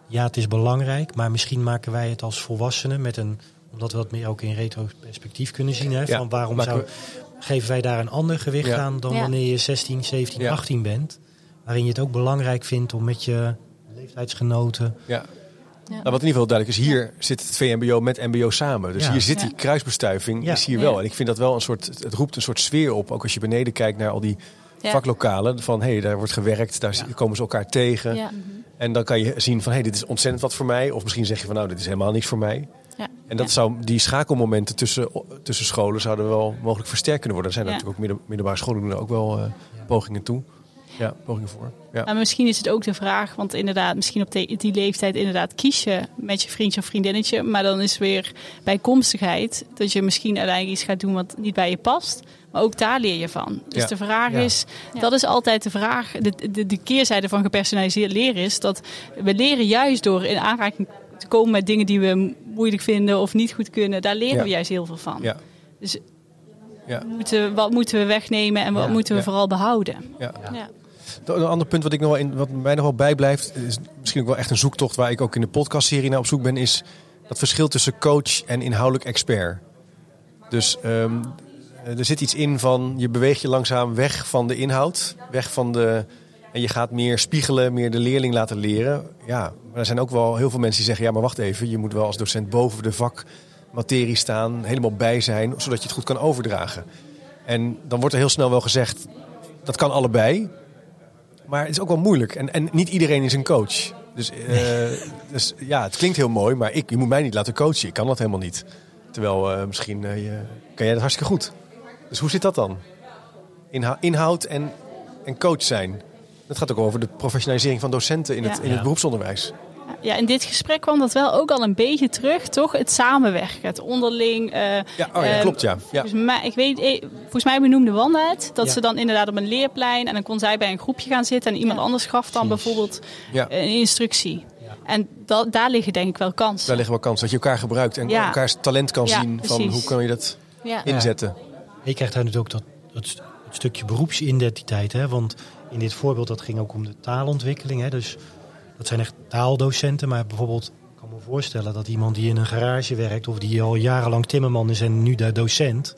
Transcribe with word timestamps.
ja, 0.06 0.24
het 0.24 0.36
is 0.36 0.48
belangrijk, 0.48 1.14
maar 1.14 1.30
misschien 1.30 1.62
maken 1.62 1.92
wij 1.92 2.08
het 2.10 2.22
als 2.22 2.40
volwassenen 2.42 3.00
met 3.00 3.16
een. 3.16 3.40
Omdat 3.72 3.92
we 3.92 3.96
dat 3.98 4.10
meer 4.10 4.28
ook 4.28 4.42
in 4.42 4.54
retro-perspectief 4.54 5.50
kunnen 5.50 5.74
zien. 5.74 5.92
Hè, 5.92 6.00
Ja, 6.02 6.16
van 6.16 6.28
waarom 6.28 6.60
zou, 6.60 6.84
geven 7.38 7.68
wij 7.68 7.80
daar 7.80 7.98
een 7.98 8.10
ander 8.10 8.38
gewicht 8.38 8.68
Ja. 8.68 8.76
aan 8.78 9.00
dan 9.00 9.14
Ja. 9.14 9.20
wanneer 9.20 9.46
je 9.50 9.56
16, 9.56 10.04
17, 10.04 10.40
Ja. 10.40 10.50
18 10.52 10.82
bent. 10.82 11.18
Waarin 11.64 11.82
je 11.82 11.88
het 11.88 11.98
ook 11.98 12.10
belangrijk 12.12 12.64
vindt 12.64 12.94
om 12.94 13.04
met 13.04 13.24
je 13.24 13.54
leeftijdsgenoten. 13.94 14.94
ja. 15.06 15.24
Ja. 15.84 15.98
Nou, 15.98 16.10
wat 16.10 16.22
in 16.22 16.26
ieder 16.26 16.40
geval 16.42 16.46
duidelijk 16.58 16.78
is, 16.78 16.84
hier 16.86 17.12
zit 17.18 17.40
het 17.46 17.56
VMBO 17.56 18.00
met 18.00 18.26
MBO 18.26 18.50
samen. 18.50 18.92
Dus 18.92 19.04
Ja. 19.04 19.12
hier 19.12 19.20
zit 19.20 19.40
die 19.40 19.54
kruisbestuiving, 19.54 20.44
Ja. 20.44 20.52
is 20.52 20.64
hier 20.64 20.80
wel. 20.80 20.92
Ja. 20.92 20.98
En 20.98 21.04
ik 21.04 21.14
vind 21.14 21.28
dat 21.28 21.38
wel 21.38 21.54
een 21.54 21.60
soort, 21.60 21.86
het 21.86 22.14
roept 22.14 22.36
een 22.36 22.42
soort 22.42 22.60
sfeer 22.60 22.92
op. 22.92 23.10
Ook 23.10 23.22
als 23.22 23.34
je 23.34 23.40
beneden 23.40 23.72
kijkt 23.72 23.98
naar 23.98 24.08
al 24.10 24.20
die 24.20 24.36
Ja. 24.80 24.90
vaklokalen. 24.90 25.62
Van 25.62 25.82
hé, 25.82 25.90
hey, 25.92 26.00
daar 26.00 26.16
wordt 26.16 26.32
gewerkt, 26.32 26.80
daar 26.80 26.94
Ja. 27.08 27.14
komen 27.14 27.36
ze 27.36 27.42
elkaar 27.42 27.66
tegen. 27.66 28.14
Ja. 28.14 28.30
En 28.76 28.92
dan 28.92 29.04
kan 29.04 29.20
je 29.20 29.34
zien 29.36 29.62
van 29.62 29.72
hé, 29.72 29.78
hey, 29.78 29.82
dit 29.90 29.94
is 29.94 30.04
ontzettend 30.06 30.42
wat 30.42 30.54
voor 30.54 30.66
mij. 30.66 30.90
Of 30.90 31.02
misschien 31.02 31.26
zeg 31.26 31.40
je 31.40 31.46
van 31.46 31.54
nou, 31.54 31.68
dit 31.68 31.78
is 31.78 31.84
helemaal 31.84 32.12
niks 32.12 32.26
voor 32.26 32.38
mij. 32.38 32.68
Ja. 32.96 33.08
En 33.26 33.36
dat 33.36 33.46
Ja. 33.46 33.52
zou, 33.52 33.72
die 33.80 33.98
schakelmomenten 33.98 34.76
tussen, 34.76 35.08
tussen 35.42 35.64
scholen 35.66 36.00
zouden 36.00 36.28
wel 36.28 36.54
mogelijk 36.62 36.88
versterkt 36.88 37.20
kunnen 37.20 37.42
worden. 37.42 37.56
Er 37.56 37.62
zijn 37.62 37.74
Ja. 37.74 37.82
natuurlijk 37.82 38.12
ook 38.12 38.28
middelbare 38.28 38.56
scholen 38.58 38.80
doen 38.80 38.90
er 38.90 39.00
ook 39.00 39.08
wel 39.08 39.38
eh, 39.38 39.44
pogingen 39.86 40.22
toe. 40.22 40.42
Ja, 40.98 41.14
pogingen 41.24 41.48
voor. 41.48 41.70
Ja. 41.92 42.04
Maar 42.04 42.16
misschien 42.16 42.46
is 42.46 42.56
het 42.58 42.68
ook 42.68 42.84
de 42.84 42.94
vraag, 42.94 43.34
want 43.34 43.54
inderdaad, 43.54 43.94
misschien 43.94 44.22
op 44.22 44.30
de- 44.30 44.54
die 44.56 44.74
leeftijd 44.74 45.16
inderdaad 45.16 45.54
kies 45.54 45.84
je 45.84 46.00
met 46.14 46.42
je 46.42 46.48
vriendje 46.48 46.80
of 46.80 46.86
vriendinnetje. 46.86 47.42
Maar 47.42 47.62
dan 47.62 47.80
is 47.80 47.98
weer 47.98 48.32
bijkomstigheid 48.64 49.64
dat 49.74 49.92
je 49.92 50.02
misschien 50.02 50.36
uiteindelijk 50.36 50.76
iets 50.76 50.84
gaat 50.88 51.00
doen 51.00 51.12
wat 51.14 51.34
niet 51.38 51.54
bij 51.54 51.70
je 51.70 51.76
past. 51.76 52.22
Maar 52.52 52.62
ook 52.62 52.78
daar 52.78 53.00
leer 53.00 53.14
je 53.16 53.28
van. 53.28 53.62
Dus 53.68 53.82
Ja. 53.82 53.88
de 53.88 53.96
vraag 53.96 54.32
Ja. 54.32 54.38
is, 54.38 54.64
Ja. 54.94 55.00
dat 55.00 55.12
is 55.12 55.24
altijd 55.24 55.62
de 55.62 55.70
vraag. 55.70 56.12
De, 56.20 56.50
de, 56.50 56.66
de 56.66 56.76
keerzijde 56.76 57.28
van 57.28 57.42
gepersonaliseerd 57.42 58.12
leren 58.12 58.42
is 58.42 58.60
dat 58.60 58.80
we 59.22 59.34
leren 59.34 59.66
juist 59.66 60.02
door 60.02 60.24
in 60.24 60.38
aanraking 60.38 60.88
te 61.18 61.26
komen 61.26 61.50
met 61.50 61.66
dingen 61.66 61.86
die 61.86 62.00
we 62.00 62.34
moeilijk 62.54 62.82
vinden 62.82 63.18
of 63.20 63.34
niet 63.34 63.52
goed 63.52 63.70
kunnen. 63.70 64.02
Daar 64.02 64.16
leren 64.16 64.36
Ja. 64.36 64.42
we 64.42 64.48
juist 64.48 64.68
heel 64.68 64.86
veel 64.86 64.96
van. 64.96 65.18
Ja. 65.22 65.36
Dus 65.80 65.96
Ja. 66.86 67.02
moeten, 67.06 67.54
wat 67.54 67.70
moeten 67.70 67.98
we 67.98 68.04
wegnemen 68.04 68.64
en 68.64 68.72
wat 68.74 68.84
Ja. 68.84 68.90
moeten 68.90 69.12
we 69.12 69.18
Ja. 69.18 69.24
vooral 69.24 69.46
behouden? 69.46 69.94
Ja. 70.18 70.32
Een 71.24 71.44
ander 71.44 71.66
punt 71.66 71.82
wat, 71.82 71.92
ik 71.92 72.00
nog 72.00 72.10
wel 72.10 72.18
in, 72.18 72.36
wat 72.36 72.50
mij 72.50 72.74
nog 72.74 72.84
wel 72.84 72.94
bijblijft, 72.94 73.56
is 73.56 73.78
misschien 74.00 74.20
ook 74.20 74.28
wel 74.28 74.36
echt 74.36 74.50
een 74.50 74.58
zoektocht 74.58 74.96
waar 74.96 75.10
ik 75.10 75.20
ook 75.20 75.34
in 75.34 75.40
de 75.40 75.46
podcastserie 75.46 76.10
naar 76.10 76.18
op 76.18 76.26
zoek 76.26 76.42
ben, 76.42 76.56
is 76.56 76.82
dat 77.28 77.38
verschil 77.38 77.68
tussen 77.68 77.98
coach 77.98 78.44
en 78.44 78.62
inhoudelijk 78.62 79.04
expert. 79.04 79.58
Dus 80.48 80.78
ehm, 80.82 81.22
er 81.84 82.04
zit 82.04 82.20
iets 82.20 82.34
in 82.34 82.58
van 82.58 82.94
je 82.96 83.08
beweegt 83.08 83.40
je 83.40 83.48
langzaam 83.48 83.94
weg 83.94 84.28
van 84.28 84.46
de 84.46 84.56
inhoud, 84.56 85.16
weg 85.30 85.52
van 85.52 85.72
de. 85.72 86.04
En 86.52 86.60
je 86.60 86.68
gaat 86.68 86.90
meer 86.90 87.18
spiegelen, 87.18 87.72
meer 87.72 87.90
de 87.90 87.98
leerling 87.98 88.34
laten 88.34 88.56
leren. 88.56 89.06
Ja, 89.26 89.52
maar 89.70 89.78
er 89.78 89.86
zijn 89.86 90.00
ook 90.00 90.10
wel 90.10 90.36
heel 90.36 90.50
veel 90.50 90.58
mensen 90.58 90.76
die 90.76 90.86
zeggen: 90.86 91.04
ja, 91.04 91.12
maar 91.12 91.22
wacht 91.22 91.38
even, 91.38 91.70
je 91.70 91.78
moet 91.78 91.92
wel 91.92 92.04
als 92.04 92.16
docent 92.16 92.50
boven 92.50 92.82
de 92.82 92.92
vakmaterie 92.92 94.16
staan, 94.16 94.64
helemaal 94.64 94.94
bij 94.94 95.20
zijn, 95.20 95.54
zodat 95.56 95.78
je 95.78 95.84
het 95.84 95.92
goed 95.92 96.04
kan 96.04 96.18
overdragen. 96.18 96.84
En 97.46 97.78
dan 97.88 98.00
wordt 98.00 98.14
er 98.14 98.20
heel 98.20 98.28
snel 98.28 98.50
wel 98.50 98.60
gezegd: 98.60 99.06
dat 99.64 99.76
kan 99.76 99.90
allebei. 99.90 100.48
Maar 101.52 101.60
het 101.60 101.70
is 101.70 101.80
ook 101.80 101.88
wel 101.88 101.96
moeilijk. 101.96 102.34
En, 102.34 102.52
en 102.52 102.68
niet 102.72 102.88
iedereen 102.88 103.22
is 103.22 103.32
een 103.32 103.44
coach. 103.44 103.92
Dus, 104.14 104.30
eh, 104.30 104.90
dus 105.32 105.54
ja, 105.58 105.82
het 105.82 105.96
klinkt 105.96 106.16
heel 106.16 106.28
mooi, 106.28 106.54
maar 106.54 106.72
ik, 106.72 106.90
je 106.90 106.96
moet 106.96 107.08
mij 107.08 107.22
niet 107.22 107.34
laten 107.34 107.54
coachen. 107.54 107.88
Ik 107.88 107.94
kan 107.94 108.06
dat 108.06 108.18
helemaal 108.18 108.38
niet. 108.38 108.64
Terwijl 109.10 109.52
eh, 109.52 109.66
misschien 109.66 110.04
eh, 110.04 110.16
je, 110.16 110.40
kan 110.74 110.84
jij 110.84 110.90
dat 110.92 111.00
hartstikke 111.00 111.32
goed. 111.32 111.52
Dus 112.08 112.18
hoe 112.18 112.30
zit 112.30 112.42
dat 112.42 112.54
dan? 112.54 112.78
Inha- 113.70 113.96
inhoud 114.00 114.44
en, 114.44 114.72
en 115.24 115.38
coach 115.38 115.62
zijn. 115.62 116.02
Dat 116.46 116.58
gaat 116.58 116.72
ook 116.72 116.78
over 116.78 117.00
de 117.00 117.08
professionalisering 117.16 117.80
van 117.80 117.90
docenten 117.90 118.36
in, 118.36 118.44
het, 118.44 118.58
in 118.58 118.70
het 118.70 118.82
beroepsonderwijs. 118.82 119.52
Ja, 120.02 120.16
in 120.16 120.24
dit 120.26 120.44
gesprek 120.44 120.80
kwam 120.80 120.98
dat 120.98 121.12
wel 121.12 121.32
ook 121.32 121.50
al 121.50 121.62
een 121.62 121.74
beetje 121.74 122.08
terug, 122.08 122.48
toch? 122.48 122.72
Het 122.72 122.90
samenwerken, 122.90 123.58
het 123.62 123.80
onderling. 123.80 124.50
eh, 124.52 124.60
Ja, 124.74 124.82
oh 125.14 125.24
ja 125.24 125.32
Ehm, 125.32 125.40
klopt 125.40 125.60
ja. 125.60 125.70
ja. 125.70 126.00
Volgens 126.00 126.12
mij, 126.24 126.40
ik 126.44 126.54
weet, 126.54 126.78
eh, 126.80 127.02
volgens 127.20 127.44
mij 127.44 127.60
benoemde 127.60 127.90
Wanda 127.90 128.28
het. 128.30 128.50
Dat 128.54 128.66
Ja. 128.66 128.72
ze 128.72 128.80
dan 128.80 128.98
inderdaad 128.98 129.28
op 129.28 129.36
een 129.36 129.48
leerplein 129.48 130.06
en 130.06 130.12
dan 130.14 130.22
kon 130.22 130.38
zij 130.38 130.58
bij 130.58 130.70
een 130.72 130.78
groepje 130.78 131.10
gaan 131.10 131.24
zitten 131.24 131.52
en 131.52 131.58
iemand 131.58 131.78
Ja. 131.78 131.84
anders 131.84 132.06
gaf 132.06 132.30
dan 132.30 132.48
bijvoorbeeld 132.48 132.98
Ja. 133.32 133.46
een 133.50 133.68
instructie. 133.78 134.44
Ja. 134.60 134.76
En 134.86 135.08
da- 135.26 135.44
daar 135.44 135.70
liggen 135.70 135.92
denk 135.92 136.08
ik 136.08 136.18
wel 136.18 136.32
kansen. 136.32 136.66
Daar 136.66 136.76
liggen 136.76 136.94
wel 136.94 137.02
kansen 137.04 137.20
dat 137.28 137.30
je 137.30 137.36
elkaar 137.42 137.58
gebruikt 137.58 137.98
en 137.98 138.08
Ja. 138.08 138.24
elkaars 138.26 138.56
talent 138.60 138.90
kan 138.90 139.06
Ja, 139.06 139.20
zien. 139.20 139.40
Van 139.44 139.56
precies. 139.56 139.72
hoe 139.74 139.84
kan 139.84 140.02
je 140.02 140.08
dat 140.08 140.36
Ja. 140.62 140.84
inzetten? 140.84 141.34
Je 141.82 141.94
krijgt 141.94 142.14
daar 142.14 142.24
natuurlijk 142.24 142.54
ook 142.54 142.62
dat, 142.92 143.02
dat 143.02 143.22
stukje 143.50 143.84
beroepsidentiteit. 143.84 144.92
Hè? 144.92 145.08
Want 145.08 145.34
in 145.70 145.78
dit 145.78 145.92
voorbeeld 145.94 146.26
dat 146.26 146.40
ging 146.40 146.58
ook 146.58 146.74
om 146.74 146.84
de 146.84 146.94
taalontwikkeling. 147.00 147.80
Hè? 147.80 147.88
Dus 147.88 148.16
dat 148.76 148.86
zijn 148.86 149.00
echt 149.00 149.14
taaldocenten. 149.28 150.08
Maar 150.08 150.26
bijvoorbeeld, 150.26 150.66
ik 150.66 151.00
kan 151.00 151.08
me 151.08 151.20
voorstellen 151.24 151.74
dat 151.74 151.88
iemand 151.88 152.14
die 152.14 152.28
in 152.28 152.36
een 152.36 152.46
garage 152.46 152.94
werkt... 152.94 153.28
of 153.28 153.38
die 153.38 153.62
al 153.62 153.74
jarenlang 153.74 154.26
timmerman 154.26 154.70
is 154.70 154.80
en 154.80 155.02
nu 155.02 155.14
de 155.14 155.32
docent... 155.32 155.96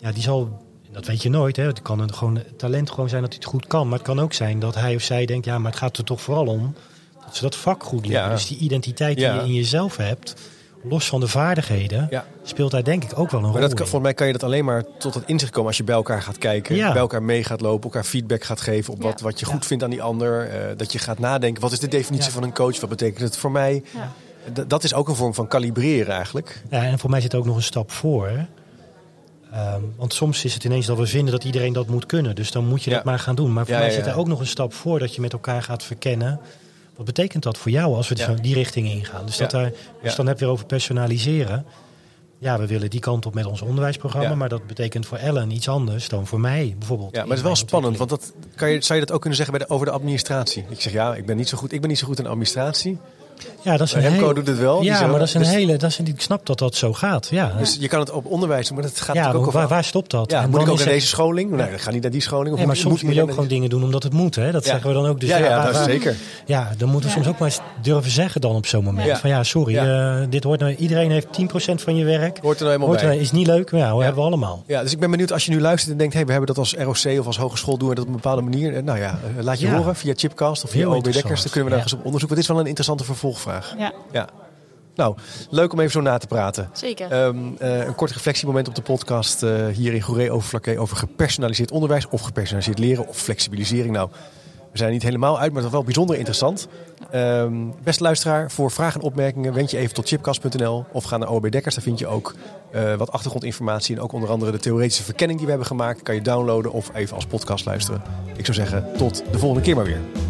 Ja, 0.00 0.12
die 0.12 0.22
zal, 0.22 0.62
dat 0.90 1.06
weet 1.06 1.22
je 1.22 1.28
nooit. 1.28 1.56
Hè? 1.56 1.66
Het 1.66 1.82
kan 1.82 2.00
een, 2.00 2.14
gewoon, 2.14 2.36
het 2.36 2.58
talent 2.58 2.90
gewoon 2.90 3.08
zijn 3.08 3.22
dat 3.22 3.30
hij 3.30 3.40
het 3.42 3.50
goed 3.50 3.66
kan. 3.66 3.88
Maar 3.88 3.98
het 3.98 4.06
kan 4.06 4.20
ook 4.20 4.32
zijn 4.32 4.58
dat 4.58 4.74
hij 4.74 4.94
of 4.94 5.02
zij 5.02 5.26
denkt... 5.26 5.44
ja, 5.44 5.58
maar 5.58 5.70
het 5.70 5.80
gaat 5.80 5.98
er 5.98 6.04
toch 6.04 6.20
vooral 6.20 6.46
om 6.46 6.74
dat 7.24 7.36
ze 7.36 7.42
dat 7.42 7.56
vak 7.56 7.82
goed 7.82 8.06
leren. 8.06 8.22
Ja. 8.22 8.28
Dus 8.28 8.46
die 8.46 8.58
identiteit 8.58 9.16
die 9.16 9.26
Ja. 9.26 9.34
je 9.34 9.40
in 9.40 9.52
jezelf 9.54 9.96
hebt... 9.96 10.34
los 10.82 11.06
van 11.08 11.20
de 11.20 11.28
vaardigheden... 11.28 12.06
Ja. 12.10 12.24
speelt 12.42 12.70
daar 12.70 12.84
denk 12.84 13.04
ik 13.04 13.18
ook 13.18 13.30
wel 13.30 13.40
een 13.40 13.46
Maar 13.46 13.52
rol 13.60 13.60
dat, 13.60 13.70
kan- 13.74 13.84
in. 13.84 13.90
volgens 13.90 14.02
mij 14.02 14.14
kan 14.14 14.26
je 14.26 14.32
dat 14.32 14.42
alleen 14.42 14.64
maar 14.64 14.84
tot 14.98 15.14
het 15.14 15.24
inzicht 15.26 15.52
komen 15.52 15.66
als 15.68 15.76
je 15.76 15.84
bij 15.84 15.94
elkaar 15.94 16.22
gaat 16.22 16.38
kijken. 16.38 16.76
Ja. 16.76 16.92
Bij 16.92 17.00
elkaar 17.00 17.22
mee 17.22 17.44
gaat 17.44 17.60
lopen, 17.60 17.82
elkaar 17.84 18.04
feedback 18.04 18.44
gaat 18.44 18.60
geven 18.60 18.92
op 18.92 19.02
Ja. 19.02 19.08
wat, 19.08 19.20
wat 19.20 19.40
je 19.40 19.46
Ja. 19.46 19.52
goed 19.52 19.66
vindt 19.66 19.84
aan 19.84 19.90
die 19.90 20.02
ander. 20.02 20.48
eh, 20.48 20.76
dat 20.76 20.92
je 20.92 20.98
gaat 20.98 21.18
nadenken, 21.18 21.62
wat 21.62 21.72
is 21.72 21.78
de 21.80 21.88
definitie 21.88 22.26
Ja. 22.26 22.32
van 22.34 22.42
een 22.42 22.52
coach? 22.54 22.80
Wat 22.80 22.90
betekent 22.90 23.20
het 23.20 23.36
voor 23.36 23.50
mij? 23.50 23.82
Ja. 23.92 24.12
D- 24.52 24.70
dat 24.70 24.84
is 24.84 24.94
ook 24.94 25.08
een 25.08 25.14
vorm 25.16 25.34
van 25.34 25.46
kalibreren 25.48 26.14
eigenlijk. 26.14 26.62
Ja, 26.70 26.82
en 26.84 26.98
voor 26.98 27.10
mij 27.10 27.20
zit 27.20 27.32
er 27.32 27.38
ook 27.38 27.44
nog 27.46 27.56
een 27.56 27.62
stap 27.62 27.90
voor. 27.90 28.30
Ehm, 29.52 29.80
want 29.96 30.14
soms 30.14 30.44
is 30.44 30.54
het 30.54 30.64
ineens 30.64 30.86
dat 30.86 30.98
we 30.98 31.06
vinden 31.06 31.32
dat 31.32 31.44
iedereen 31.44 31.72
dat 31.72 31.86
moet 31.86 32.06
kunnen. 32.06 32.34
Dus 32.34 32.50
dan 32.50 32.66
moet 32.66 32.82
je 32.82 32.90
Ja. 32.90 32.96
dat 32.96 33.04
maar 33.04 33.18
gaan 33.18 33.34
doen. 33.34 33.52
Maar 33.52 33.64
voor 33.64 33.74
Ja, 33.74 33.80
mij 33.80 33.90
zit 33.90 34.04
ja. 34.04 34.10
er 34.10 34.18
ook 34.18 34.26
nog 34.28 34.40
een 34.40 34.46
stap 34.46 34.74
voor 34.74 34.98
dat 34.98 35.14
je 35.14 35.20
met 35.20 35.32
elkaar 35.32 35.62
gaat 35.62 35.82
verkennen. 35.82 36.40
Wat 36.96 37.06
betekent 37.06 37.42
dat 37.42 37.58
voor 37.58 37.70
jou 37.70 37.94
als 37.94 38.08
we 38.08 38.16
Ja. 38.16 38.34
die 38.34 38.54
richting 38.54 38.88
ingaan? 38.88 39.26
Dus, 39.26 39.36
dat 39.36 39.50
daar, 39.50 39.72
dus 40.02 40.14
dan 40.14 40.26
heb 40.26 40.38
je 40.38 40.44
weer 40.44 40.54
over 40.54 40.66
personaliseren. 40.66 41.64
Ja, 42.38 42.58
we 42.58 42.66
willen 42.66 42.90
die 42.90 43.00
kant 43.00 43.26
op 43.26 43.34
met 43.34 43.46
ons 43.46 43.62
onderwijsprogramma. 43.62 44.34
Maar 44.34 44.48
dat 44.48 44.66
betekent 44.66 45.06
voor 45.06 45.18
Ellen 45.18 45.50
iets 45.50 45.68
anders 45.68 46.08
dan 46.08 46.26
voor 46.26 46.40
mij 46.40 46.74
bijvoorbeeld. 46.78 47.10
Ja, 47.14 47.20
maar 47.20 47.28
het 47.28 47.38
is 47.38 47.44
wel 47.44 47.56
spannend, 47.56 47.96
want 47.96 48.10
dat, 48.10 48.32
kan 48.54 48.70
je, 48.70 48.80
zou 48.80 48.98
je 48.98 49.04
dat 49.04 49.14
ook 49.14 49.20
kunnen 49.20 49.38
zeggen 49.38 49.58
bij 49.58 49.66
de, 49.66 49.74
over 49.74 49.86
de 49.86 49.92
administratie? 49.92 50.64
Ik 50.68 50.80
zeg 50.80 50.92
ja, 50.92 51.14
ik 51.14 51.26
ben 51.26 51.36
niet 51.36 51.48
zo 51.48 51.58
goed, 51.58 51.72
ik 51.72 51.80
ben 51.80 51.88
niet 51.88 51.98
zo 51.98 52.06
goed 52.06 52.18
in 52.18 52.26
administratie. 52.26 52.98
Ja, 53.62 53.76
dat 53.76 53.86
is 53.86 53.92
een 53.92 54.00
Remco 54.00 54.20
hele- 54.20 54.34
doet 54.34 54.46
het 54.46 54.58
wel. 54.58 54.82
Ja, 54.82 54.96
zo- 54.98 55.08
maar 55.08 55.18
dat 55.18 55.28
is 55.28 55.34
een 55.34 55.40
dus, 55.42 55.50
hele... 55.50 55.76
Dat 55.76 55.90
is, 55.90 55.98
een- 55.98 56.06
ik 56.06 56.20
snap 56.20 56.46
dat 56.46 56.58
dat 56.58 56.74
zo 56.74 56.92
gaat. 56.92 57.28
Ja, 57.30 57.52
Dus 57.58 57.76
je 57.80 57.88
kan 57.88 58.00
het 58.00 58.10
op 58.10 58.26
onderwijs 58.26 58.66
doen, 58.68 58.76
maar 58.78 58.86
dat 58.86 59.00
gaat 59.00 59.14
ja 59.16 59.26
ook 59.26 59.32
waar, 59.32 59.46
over... 59.62 59.68
waar 59.68 59.84
stopt 59.84 60.10
dat? 60.10 60.30
ja, 60.30 60.42
En 60.42 60.50
moet 60.50 60.60
ik 60.60 60.64
dan 60.64 60.70
ook 60.74 60.78
naar 60.78 60.86
het- 60.86 60.94
deze 60.94 61.06
scholing? 61.06 61.50
Nee, 61.50 61.70
dan 61.70 61.78
ga 61.78 61.90
niet 61.90 62.02
naar 62.02 62.10
die 62.10 62.20
scholing. 62.20 62.48
Of 62.52 62.56
Nee, 62.56 62.66
maar 62.66 62.74
moet- 62.76 62.84
soms 62.84 62.94
moet 62.94 63.04
moet 63.04 63.14
je 63.14 63.22
ook 63.22 63.30
gewoon 63.30 63.48
dingen 63.48 63.70
doen 63.70 63.82
omdat 63.84 64.02
het 64.02 64.12
moet. 64.12 64.34
Hè? 64.34 64.52
Dat 64.52 64.64
Ja. 64.64 64.70
zeggen 64.70 64.88
we 64.88 64.94
dan 64.94 65.06
ook. 65.06 65.20
Dus 65.20 65.28
ja, 65.28 65.36
ja, 65.36 65.48
waar- 65.48 65.60
dat 65.64 65.70
is 65.70 65.76
waar- 65.80 65.88
zeker. 65.90 66.16
Ja, 66.46 66.72
dan 66.78 66.88
moeten 66.88 67.10
we 67.10 67.16
Ja. 67.16 67.22
soms 67.22 67.34
ook 67.34 67.40
maar 67.40 67.48
eens 67.48 67.60
durven 67.82 68.10
zeggen 68.10 68.40
dan 68.40 68.54
op 68.54 68.66
zo'n 68.66 68.84
moment. 68.84 69.06
Ja. 69.06 69.16
Van 69.16 69.30
ja, 69.30 69.42
sorry, 69.42 69.72
Ja. 69.74 70.20
eh, 70.20 70.26
dit 70.30 70.44
hoort 70.44 70.60
nou, 70.60 70.74
iedereen 70.74 71.10
heeft 71.10 71.32
10% 71.32 71.82
van 71.82 71.96
je 71.96 72.04
werk. 72.04 72.38
Hoort 72.42 72.60
er 72.60 72.64
nou 72.66 72.76
helemaal 72.76 72.86
Hoort 72.88 73.00
bij. 73.00 73.18
is 73.18 73.32
niet 73.32 73.46
leuk, 73.46 73.70
maar 73.72 73.80
ja, 73.80 73.96
hebben 73.96 74.14
we 74.22 74.28
allemaal. 74.28 74.62
Ja, 74.66 74.82
dus 74.82 74.92
ik 74.92 74.98
ben 75.00 75.10
benieuwd 75.10 75.32
als 75.32 75.44
je 75.44 75.50
nu 75.50 75.60
luistert 75.60 75.92
en 75.92 75.98
denkt... 75.98 76.14
Hey, 76.14 76.24
we 76.24 76.30
hebben 76.30 76.48
dat 76.48 76.58
als 76.58 76.74
ROC 76.78 77.18
of 77.20 77.26
als 77.26 77.36
hogeschool 77.38 77.76
doen 77.78 77.88
we 77.88 77.94
dat 77.94 78.04
op 78.04 78.10
een 78.10 78.16
bepaalde 78.16 78.42
manier. 78.42 78.74
Eh, 78.76 78.82
Nou 78.82 78.98
ja, 78.98 79.18
eh, 79.38 79.44
laat 79.44 79.60
je 79.60 79.70
horen 79.70 79.96
via 79.96 80.12
Chipcast 80.16 80.64
of 80.64 80.70
via 80.70 80.86
OB. 80.88 81.04
Dekkers. 81.04 81.42
Dan 81.42 81.50
kunnen 81.52 81.64
we 81.70 81.74
daar 81.74 81.82
eens 81.84 81.92
op 81.92 82.04
onderzoeken. 82.04 82.36
Dit 82.36 82.44
is 82.44 82.50
wel 82.50 82.60
een 82.60 82.66
interessante 82.66 83.04
vervolgvraag. 83.34 83.74
Ja. 83.78 83.92
Ja. 84.12 84.28
Nou, 84.94 85.16
leuk 85.50 85.72
om 85.72 85.80
even 85.80 85.92
zo 85.92 86.00
na 86.00 86.18
te 86.18 86.26
praten. 86.26 86.70
Zeker. 86.72 87.10
Ehm, 87.10 87.36
eh, 87.58 87.86
een 87.86 87.94
kort 87.94 88.10
reflectiemoment 88.10 88.68
op 88.68 88.74
de 88.74 88.82
podcast 88.82 89.42
uh, 89.42 89.66
hier 89.66 89.94
in 89.94 90.00
Goeree 90.00 90.30
over 90.30 90.48
Flaké 90.48 90.80
over 90.80 90.96
gepersonaliseerd 90.96 91.70
onderwijs 91.70 92.08
of 92.08 92.20
gepersonaliseerd 92.20 92.78
leren 92.78 93.08
of 93.08 93.16
flexibilisering. 93.16 93.92
Nou, 93.94 94.10
we 94.72 94.78
zijn 94.78 94.92
niet 94.92 95.02
helemaal 95.02 95.38
uit, 95.38 95.52
maar 95.52 95.62
dat 95.62 95.70
is 95.70 95.76
wel 95.76 95.84
bijzonder 95.84 96.16
interessant. 96.16 96.68
Um, 97.14 97.74
beste 97.82 98.02
luisteraar, 98.02 98.50
voor 98.50 98.70
vragen 98.70 99.00
en 99.00 99.06
opmerkingen 99.06 99.52
wend 99.52 99.70
je 99.70 99.78
even 99.78 99.94
tot 99.94 100.08
chipcast.nl 100.08 100.84
of 100.92 101.04
ga 101.04 101.16
naar 101.16 101.30
OB 101.30 101.50
Dekkers. 101.50 101.74
Daar 101.74 101.84
vind 101.84 101.98
je 101.98 102.06
ook 102.06 102.34
uh, 102.74 102.94
wat 102.94 103.12
achtergrondinformatie 103.12 103.96
en 103.96 104.02
ook 104.02 104.12
onder 104.12 104.30
andere 104.30 104.50
de 104.52 104.58
theoretische 104.58 105.02
verkenning 105.02 105.38
die 105.38 105.46
we 105.46 105.52
hebben 105.52 105.70
gemaakt. 105.70 106.02
Kan 106.02 106.14
je 106.14 106.22
downloaden 106.22 106.72
of 106.72 106.90
even 106.94 107.14
als 107.14 107.26
podcast 107.26 107.64
luisteren. 107.64 108.02
Ik 108.36 108.44
zou 108.44 108.56
zeggen, 108.56 108.96
tot 108.96 109.22
de 109.32 109.38
volgende 109.38 109.64
keer 109.64 109.76
maar 109.76 109.84
weer. 109.84 110.21